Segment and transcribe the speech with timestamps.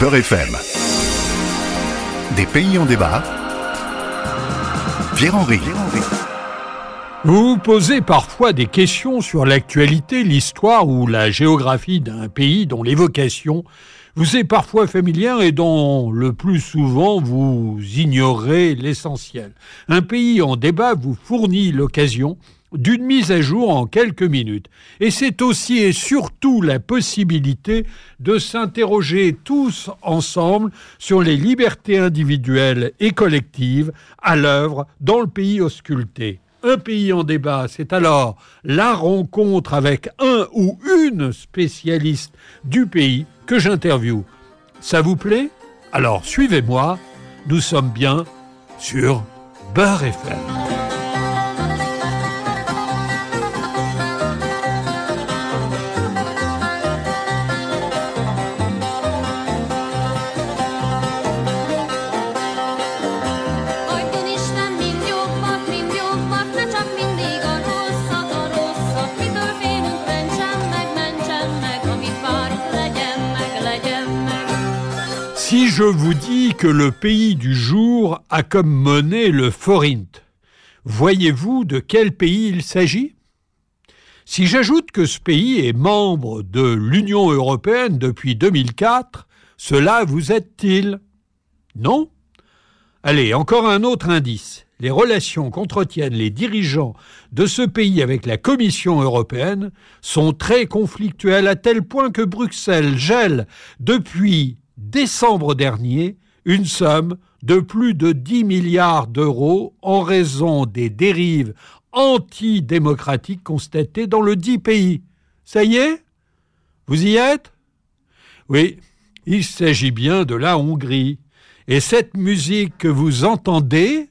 [0.00, 0.56] Beurre FM.
[2.36, 3.22] Des pays en débat.
[5.16, 5.60] Pierre-Henri.
[7.24, 12.82] Vous vous posez parfois des questions sur l'actualité, l'histoire ou la géographie d'un pays dont
[12.82, 13.64] l'évocation
[14.14, 19.52] vous est parfois familière et dont le plus souvent vous ignorez l'essentiel.
[19.88, 22.36] Un pays en débat vous fournit l'occasion
[22.72, 24.66] d'une mise à jour en quelques minutes.
[25.00, 27.86] Et c'est aussi et surtout la possibilité
[28.20, 33.92] de s'interroger tous ensemble sur les libertés individuelles et collectives
[34.22, 36.40] à l'œuvre dans le pays ausculté.
[36.64, 43.26] Un pays en débat, c'est alors la rencontre avec un ou une spécialiste du pays
[43.46, 44.24] que j'interviewe.
[44.80, 45.50] Ça vous plaît?
[45.92, 46.98] Alors suivez-moi,
[47.46, 48.24] nous sommes bien
[48.78, 49.24] sur
[49.74, 50.67] Beurre FM.
[75.48, 80.04] Si je vous dis que le pays du jour a comme monnaie le forint,
[80.84, 83.14] voyez-vous de quel pays il s'agit?
[84.26, 89.26] Si j'ajoute que ce pays est membre de l'Union européenne depuis 2004,
[89.56, 91.00] cela vous aide-t-il?
[91.76, 92.10] Non.
[93.02, 94.66] Allez, encore un autre indice.
[94.80, 96.92] Les relations qu'entretiennent les dirigeants
[97.32, 99.70] de ce pays avec la Commission européenne
[100.02, 103.46] sont très conflictuelles à tel point que Bruxelles gèle
[103.80, 111.52] depuis décembre dernier une somme de plus de 10 milliards d'euros en raison des dérives
[111.92, 115.02] antidémocratiques constatées dans le dit pays.
[115.44, 116.02] Ça y est?
[116.86, 117.52] Vous y êtes?
[118.48, 118.78] Oui,
[119.26, 121.18] il s'agit bien de la Hongrie.
[121.66, 124.08] Et cette musique que vous entendez,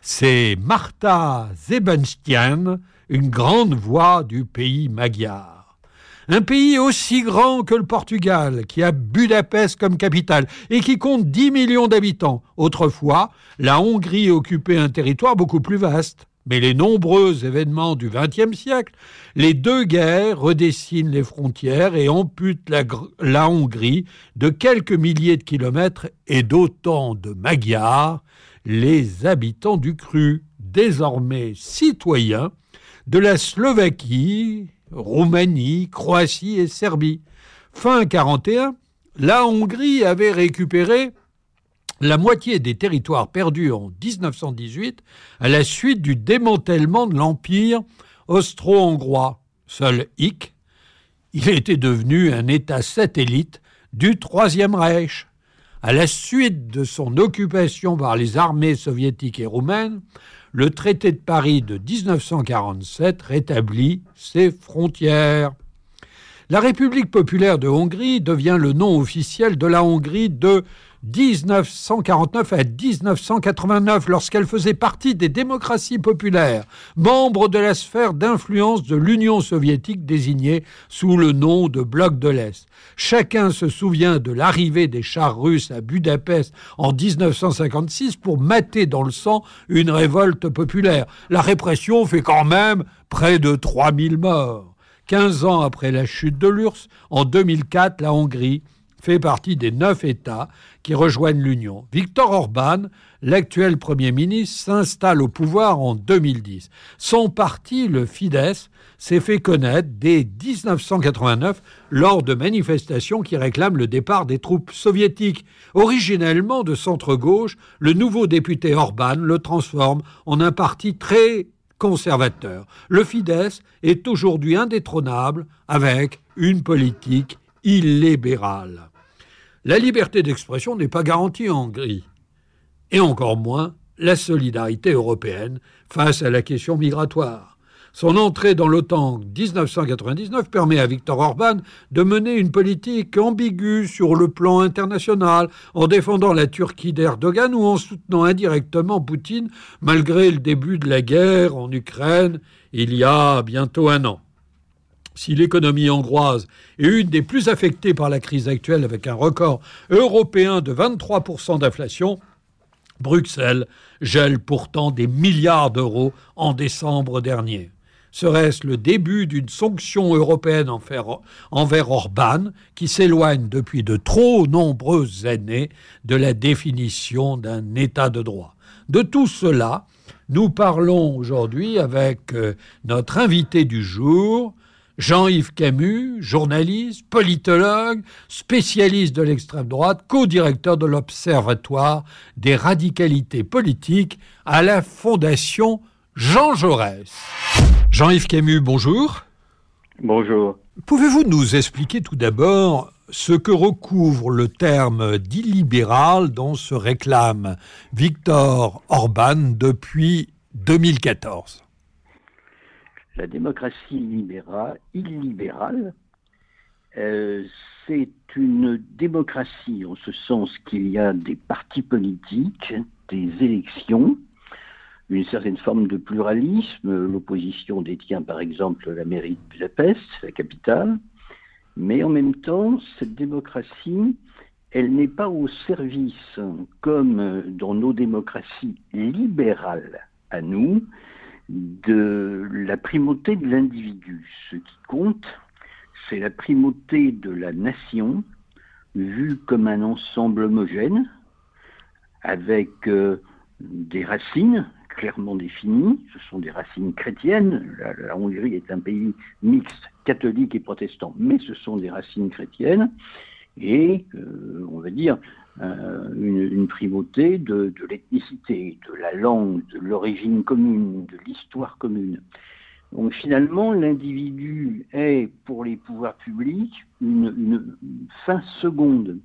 [0.00, 2.78] c'est Martha Zebenstian,
[3.10, 5.61] une grande voix du pays magyar.
[6.28, 11.30] Un pays aussi grand que le Portugal, qui a Budapest comme capitale et qui compte
[11.30, 12.44] 10 millions d'habitants.
[12.56, 16.26] Autrefois, la Hongrie occupait un territoire beaucoup plus vaste.
[16.46, 18.94] Mais les nombreux événements du XXe siècle,
[19.36, 22.68] les deux guerres redessinent les frontières et amputent
[23.20, 28.24] la, Hongrie de quelques milliers de kilomètres et d'autant de Magyars,
[28.64, 32.50] les habitants du cru, désormais citoyens
[33.06, 37.20] de la Slovaquie Roumanie, Croatie et Serbie.
[37.72, 38.76] Fin 41,
[39.16, 41.10] la Hongrie avait récupéré
[42.00, 45.02] la moitié des territoires perdus en 1918
[45.40, 47.80] à la suite du démantèlement de l'Empire
[48.28, 49.40] austro-hongrois.
[49.66, 50.54] Seul Hick,
[51.32, 55.28] il était devenu un État satellite du Troisième Reich.
[55.80, 60.00] À la suite de son occupation par les armées soviétiques et roumaines,
[60.52, 65.52] le traité de Paris de 1947 rétablit ses frontières.
[66.50, 70.64] La République populaire de Hongrie devient le nom officiel de la Hongrie de
[71.04, 76.64] 1949 à 1989 lorsqu'elle faisait partie des démocraties populaires,
[76.94, 82.28] membre de la sphère d'influence de l'Union soviétique désignée sous le nom de bloc de
[82.28, 82.68] l'Est.
[82.94, 89.02] Chacun se souvient de l'arrivée des chars russes à Budapest en 1956 pour mater dans
[89.02, 91.06] le sang une révolte populaire.
[91.30, 94.76] La répression fait quand même près de 3000 morts.
[95.08, 98.62] 15 ans après la chute de l'URSS, en 2004, la Hongrie
[99.02, 100.48] fait partie des neuf États
[100.84, 101.86] qui rejoignent l'Union.
[101.92, 102.84] Viktor Orban,
[103.20, 106.70] l'actuel Premier ministre, s'installe au pouvoir en 2010.
[106.98, 113.88] Son parti, le Fidesz, s'est fait connaître dès 1989 lors de manifestations qui réclament le
[113.88, 115.44] départ des troupes soviétiques.
[115.74, 121.48] Originellement de centre-gauche, le nouveau député Orban le transforme en un parti très
[121.78, 122.66] conservateur.
[122.88, 128.91] Le Fidesz est aujourd'hui indétrônable avec une politique illibérale.
[129.64, 132.02] La liberté d'expression n'est pas garantie en Hongrie,
[132.90, 137.58] et encore moins la solidarité européenne face à la question migratoire.
[137.92, 141.58] Son entrée dans l'OTAN en 1999 permet à Viktor Orban
[141.92, 147.62] de mener une politique ambiguë sur le plan international, en défendant la Turquie d'Erdogan ou
[147.62, 149.48] en soutenant indirectement Poutine
[149.80, 152.40] malgré le début de la guerre en Ukraine
[152.72, 154.20] il y a bientôt un an.
[155.14, 156.46] Si l'économie hongroise
[156.78, 159.60] est une des plus affectées par la crise actuelle avec un record
[159.90, 162.18] européen de 23% d'inflation,
[163.00, 163.66] Bruxelles
[164.00, 167.70] gèle pourtant des milliards d'euros en décembre dernier.
[168.12, 170.68] Serait-ce le début d'une sanction européenne
[171.50, 172.44] envers Orban
[172.74, 175.70] qui s'éloigne depuis de trop nombreuses années
[176.04, 178.54] de la définition d'un État de droit?
[178.90, 179.86] De tout cela,
[180.28, 182.54] nous parlons aujourd'hui avec euh,
[182.84, 184.54] notre invité du jour,
[185.02, 192.04] Jean-Yves Camus, journaliste, politologue, spécialiste de l'extrême droite, co-directeur de l'Observatoire
[192.36, 195.80] des radicalités politiques à la Fondation
[196.14, 197.10] Jean Jaurès.
[197.90, 199.24] Jean-Yves Camus, bonjour.
[200.00, 200.56] Bonjour.
[200.86, 207.56] Pouvez-vous nous expliquer tout d'abord ce que recouvre le terme d'illibéral dont se réclame
[207.92, 211.64] Victor Orban depuis 2014
[213.16, 215.92] La démocratie libérale, illibérale,
[216.96, 217.44] euh,
[217.86, 222.74] c'est une démocratie en ce sens qu'il y a des partis politiques,
[223.08, 224.16] des élections,
[225.10, 227.06] une certaine forme de pluralisme.
[227.06, 230.98] L'opposition détient par exemple la mairie de Budapest, la capitale.
[231.76, 234.16] Mais en même temps, cette démocratie,
[234.70, 236.40] elle n'est pas au service,
[236.80, 240.00] comme dans nos démocraties libérales
[240.30, 240.82] à nous,
[241.52, 244.26] de la primauté de l'individu.
[244.50, 245.26] Ce qui compte,
[246.08, 248.24] c'est la primauté de la nation,
[248.94, 251.08] vue comme un ensemble homogène,
[252.22, 253.22] avec euh,
[253.60, 257.76] des racines clairement définies, ce sont des racines chrétiennes.
[257.98, 262.90] La, Hongrie est un pays mixte, catholique et protestant, mais ce sont des racines chrétiennes.
[263.60, 265.18] Et, euh, on va dire,
[265.60, 272.22] euh, une, primauté de, l'ethnicité, de la langue, de l'origine commune, de l'histoire commune.
[272.92, 277.76] Donc finalement, l'individu est, pour les pouvoirs publics, une, une
[278.24, 279.18] fin seconde.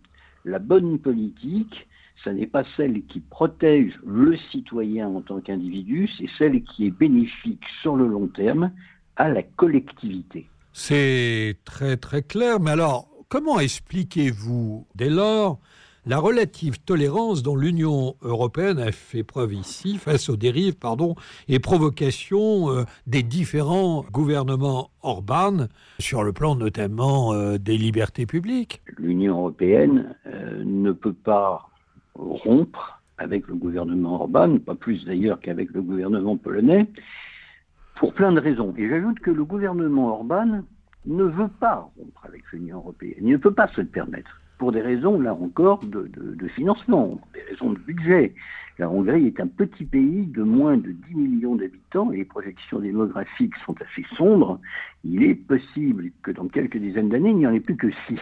[0.44, 1.88] La bonne politique,
[2.24, 6.92] ce n'est pas celle qui protège le citoyen en tant qu'individu, c'est celle qui est
[6.92, 8.72] bénéfique sur le long terme
[9.16, 10.48] à la collectivité.
[10.74, 15.60] C'est très très clair, mais alors comment expliquez-vous dès lors
[16.08, 20.76] la relative tolérance dont l'Union européenne a fait preuve ici face aux dérives
[21.50, 25.68] et provocations euh, des différents gouvernements Orban
[26.00, 28.82] sur le plan notamment euh, des libertés publiques.
[28.98, 31.70] L'Union européenne euh, ne peut pas
[32.16, 36.88] rompre avec le gouvernement Orban, pas plus d'ailleurs qu'avec le gouvernement polonais,
[38.00, 38.74] pour plein de raisons.
[38.78, 40.62] Et j'ajoute que le gouvernement Orban
[41.06, 43.18] ne veut pas rompre avec l'Union européenne.
[43.22, 47.42] Il ne peut pas se le permettre, pour des raisons, là encore, de, financement, des
[47.42, 48.34] raisons de budget.
[48.80, 52.80] La Hongrie est un petit pays de moins de 10 millions d'habitants et les projections
[52.80, 54.60] démographiques sont assez sombres.
[55.04, 58.20] Il est possible que dans quelques dizaines d'années, il n'y en ait plus que 6.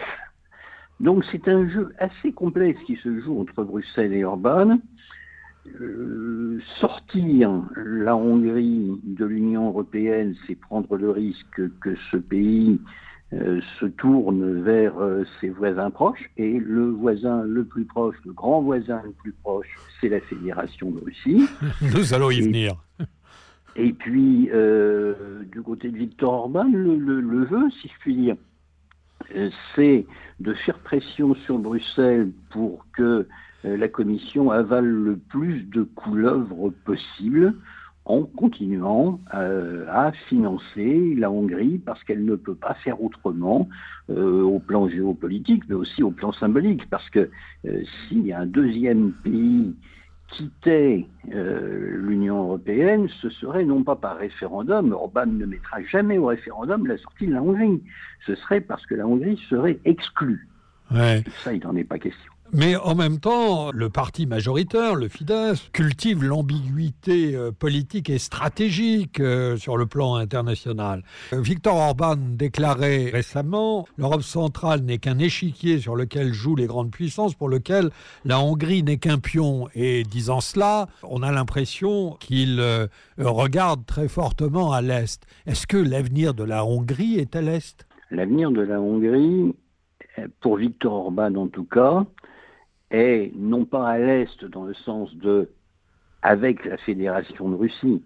[1.00, 4.78] Donc c'est un jeu assez complexe qui se joue entre Bruxelles et Orban.
[5.80, 12.80] Euh, sortir la Hongrie de l'Union européenne, c'est prendre le risque que ce pays
[13.32, 16.30] se tourne vers euh, ses voisins proches.
[16.36, 19.68] Et le voisin le plus proche, le grand voisin le plus proche,
[20.00, 21.48] c'est la Fédération de Russie.
[21.94, 22.74] Nous allons y venir.
[23.74, 24.48] Et puis,
[25.52, 28.36] du côté de Victor Orban, le, le vœu, si je puis dire,
[29.74, 30.06] c'est
[30.40, 33.26] de faire pression sur Bruxelles pour que
[33.64, 37.54] euh, la Commission avale le plus de couleuvres possible
[38.06, 43.68] en continuant euh, à financer la Hongrie parce qu'elle ne peut pas faire autrement
[44.10, 47.30] euh, au plan géopolitique, mais aussi au plan symbolique, parce que
[48.12, 49.74] y a un deuxième pays
[50.28, 56.86] quittait l'Union européenne, ce serait non pas par référendum, Orban ne mettra jamais au référendum
[56.86, 57.80] la sortie de la Hongrie,
[58.26, 60.48] ce serait parce que la Hongrie serait exclue.
[61.44, 62.32] Ça, il n'en est pas question.
[62.52, 69.20] Mais en même temps, le parti majoritaire, le Fidesz, cultive l'ambiguïté euh, politique et stratégique
[69.20, 71.02] euh, sur le plan international.
[71.32, 76.90] Euh, Victor Orban déclarait récemment L'Europe centrale n'est qu'un échiquier sur lequel jouent les grandes
[76.90, 77.90] puissances, pour lequel
[78.24, 79.68] la Hongrie n'est qu'un pion.
[79.74, 82.62] Et disant cela, on a l'impression qu'il
[83.18, 85.26] regarde très fortement à l'Est.
[85.46, 87.86] Est-ce que l'avenir de la Hongrie est à l'Est?
[88.10, 89.54] L'avenir de la Hongrie,
[90.40, 92.06] pour Victor Orban en tout cas,
[92.90, 95.48] est non pas à l'Est dans le sens de
[96.22, 98.02] avec la Fédération de Russie,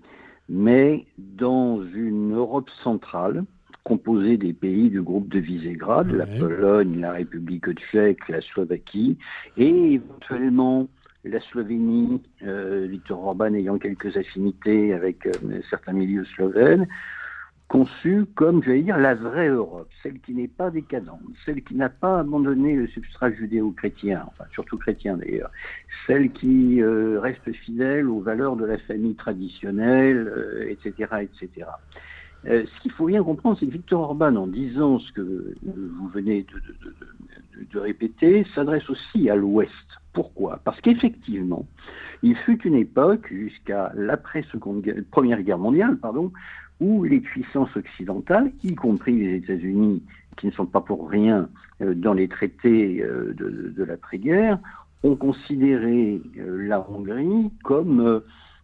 [0.48, 3.44] mais dans une Europe centrale
[3.84, 9.16] composée des pays du groupe de Visegrad, la Pologne, la République tchèque, la Slovaquie,
[9.56, 10.86] et éventuellement
[11.24, 16.86] la Slovénie, euh, Viktor Orban ayant quelques affinités avec euh, certains milieux slovènes,
[17.70, 21.88] conçue comme, j'allais dire, la vraie Europe, celle qui n'est pas décadente, celle qui n'a
[21.88, 25.52] pas abandonné le substrat judéo-chrétien, enfin surtout chrétien d'ailleurs,
[26.08, 31.66] celle qui euh, reste fidèle aux valeurs de la famille traditionnelle, etc., euh, etc.
[32.46, 36.08] Euh, ce qu'il faut bien comprendre, c'est que Victor Orban, en disant ce que vous
[36.08, 36.44] venez
[37.72, 39.70] de, répéter, s'adresse aussi à l'Ouest.
[40.12, 40.60] Pourquoi?
[40.64, 41.66] Parce qu'effectivement,
[42.24, 46.32] il fut une époque, jusqu'à l'après-première guerre mondiale, pardon,
[46.80, 50.02] où les puissances occidentales, y compris les États-Unis,
[50.36, 51.48] qui ne sont pas pour rien
[51.82, 54.58] euh, dans les traités euh, de, l'après-guerre,
[55.02, 58.22] ont considéré la Hongrie comme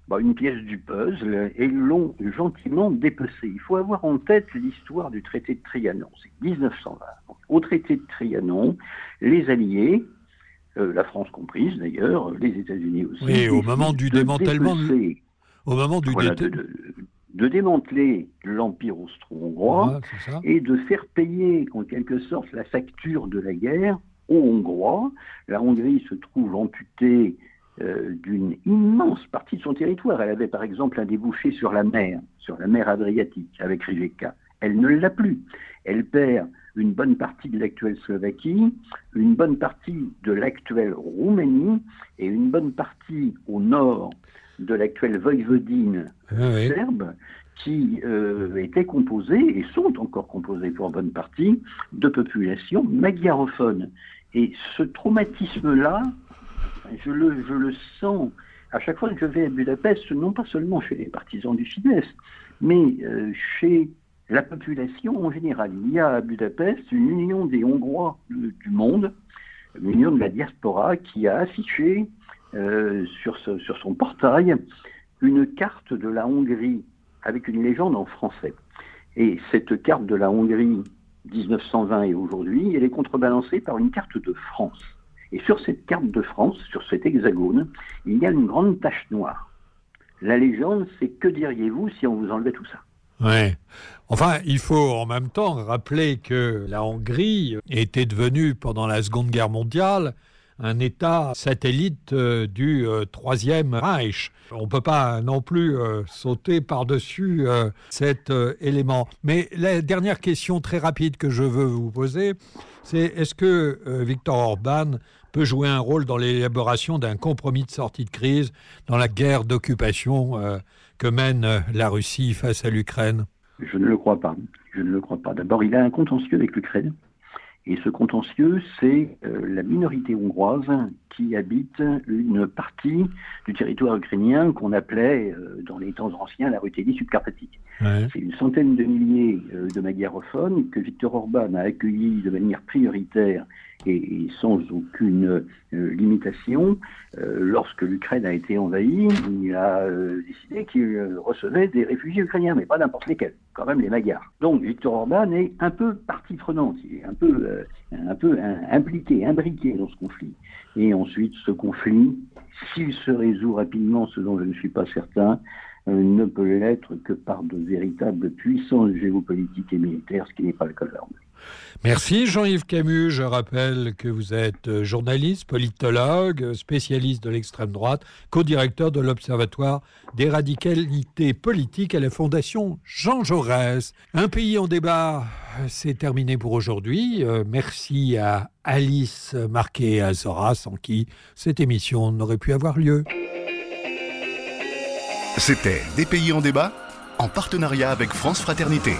[0.08, 3.30] bah, une pièce du puzzle et l'ont gentiment dépecé.
[3.42, 7.04] Il faut avoir en tête l'histoire du traité de Trianon, c'est 1920.
[7.48, 8.76] Au traité de Trianon,
[9.20, 10.04] les Alliés,
[10.78, 13.24] euh, la France comprise d'ailleurs, les États-Unis aussi.
[13.24, 14.76] Oui, au moment du démantèlement.
[15.64, 16.68] au moment du de,
[17.44, 20.00] démanteler l'Empire austro-hongrois
[20.42, 25.12] et de faire payer en quelque sorte la facture de la guerre aux Hongrois.
[25.48, 27.36] La Hongrie se trouve amputée
[27.82, 30.22] euh, d'une immense partie de son territoire.
[30.22, 34.34] Elle avait par exemple un débouché sur la mer, sur la mer Adriatique avec Rijeka.
[34.60, 35.38] Elle ne l'a plus.
[35.84, 38.74] Elle perd une bonne partie de l'actuelle Slovaquie,
[39.14, 41.82] une bonne partie de l'actuelle Roumanie
[42.18, 44.10] et une bonne partie au nord
[44.58, 47.14] de l'actuelle Voïvodine ah serbe
[47.62, 53.90] qui euh, étaient composées et sont encore composées pour bonne partie de populations magyarophones.
[54.34, 56.02] Et ce traumatisme-là
[57.04, 58.30] je le, je le sens
[58.72, 61.64] à chaque fois que je vais à Budapest, non pas seulement chez les partisans du
[61.64, 62.04] Fidesz,
[62.60, 63.88] mais euh, chez
[64.28, 65.70] la population en général.
[65.84, 69.12] Il y a à Budapest une union des Hongrois du monde,
[69.80, 72.06] une union de la diaspora, qui a affiché
[72.54, 73.36] euh, sur,
[73.82, 74.56] son portail
[75.20, 76.84] une carte de la Hongrie
[77.22, 78.54] avec une légende en français.
[79.16, 80.82] Et cette carte de la Hongrie
[81.32, 84.80] 1920 et aujourd'hui, elle est contrebalancée par une carte de France.
[85.32, 87.68] Et sur cette carte de France, sur cet hexagone,
[88.04, 89.50] il y a une grande tache noire.
[90.22, 92.78] La légende, c'est que diriez-vous si on vous enlevait tout ça?
[93.20, 93.56] Ouais.
[94.08, 99.30] Enfin, il faut en même temps rappeler que la Hongrie était devenue pendant la Seconde
[99.30, 100.14] Guerre mondiale
[100.58, 104.30] un État satellite euh, du euh, Troisième Reich.
[104.52, 107.46] On ne peut pas non plus euh, sauter par-dessus
[107.90, 109.08] cet élément.
[109.24, 112.34] Mais la dernière question très rapide que je veux vous poser,
[112.82, 114.98] c'est est-ce que Victor Orban
[115.32, 118.52] peut jouer un rôle dans l'élaboration d'un compromis de sortie de crise
[118.86, 120.60] dans la guerre d'occupation
[120.98, 123.26] que mène la Russie face à l'Ukraine?
[123.58, 124.36] Je ne le crois pas.
[124.74, 125.34] Je ne le crois pas.
[125.34, 126.94] D'abord, il a un contentieux avec l'Ukraine.
[127.68, 130.70] Et ce contentieux, c'est euh, la minorité hongroise
[131.16, 133.04] qui habite une partie
[133.46, 137.58] du territoire ukrainien qu'on appelait euh, dans les temps anciens la Ruthénie subcarpatique.
[137.80, 142.62] C'est une centaine de milliers euh, de magyarophones que Viktor Orban a accueillis de manière
[142.62, 143.44] prioritaire
[143.84, 146.78] et, sans aucune limitation.
[147.16, 149.08] lorsque l'Ukraine a été envahie,
[149.42, 149.86] il a
[150.26, 154.32] décidé qu'il recevait des réfugiés ukrainiens, mais pas n'importe lesquels, quand même les Magyars.
[154.40, 158.38] Donc Viktor Orban est un peu partie prenante, il est un peu, un peu
[158.70, 160.32] impliqué, imbriqué dans ce conflit.
[160.76, 162.16] Et ensuite, ce conflit,
[162.74, 165.40] s'il se résout rapidement, ce dont je ne suis pas certain,
[165.88, 170.52] euh, ne peut l'être que par de véritables puissances géopolitiques et militaires, ce qui n'est
[170.52, 171.25] pas le cas de l'armée.
[171.84, 173.10] Merci Jean-Yves Camus.
[173.10, 179.82] Je rappelle que vous êtes euh, journaliste, politologue, spécialiste de l'extrême droite, co-directeur de l'Observatoire
[180.14, 183.92] des radicalités politiques à la Fondation Jean Jaurès.
[184.14, 185.24] Un pays en débat,
[185.68, 187.22] c'est terminé pour aujourd'hui.
[187.22, 192.78] Euh, merci à Alice Marquet et à Zora, sans qui cette émission n'aurait pu avoir
[192.78, 193.04] lieu.
[195.38, 196.72] C'était Des pays en débat
[197.18, 198.94] en partenariat avec France Fraternité.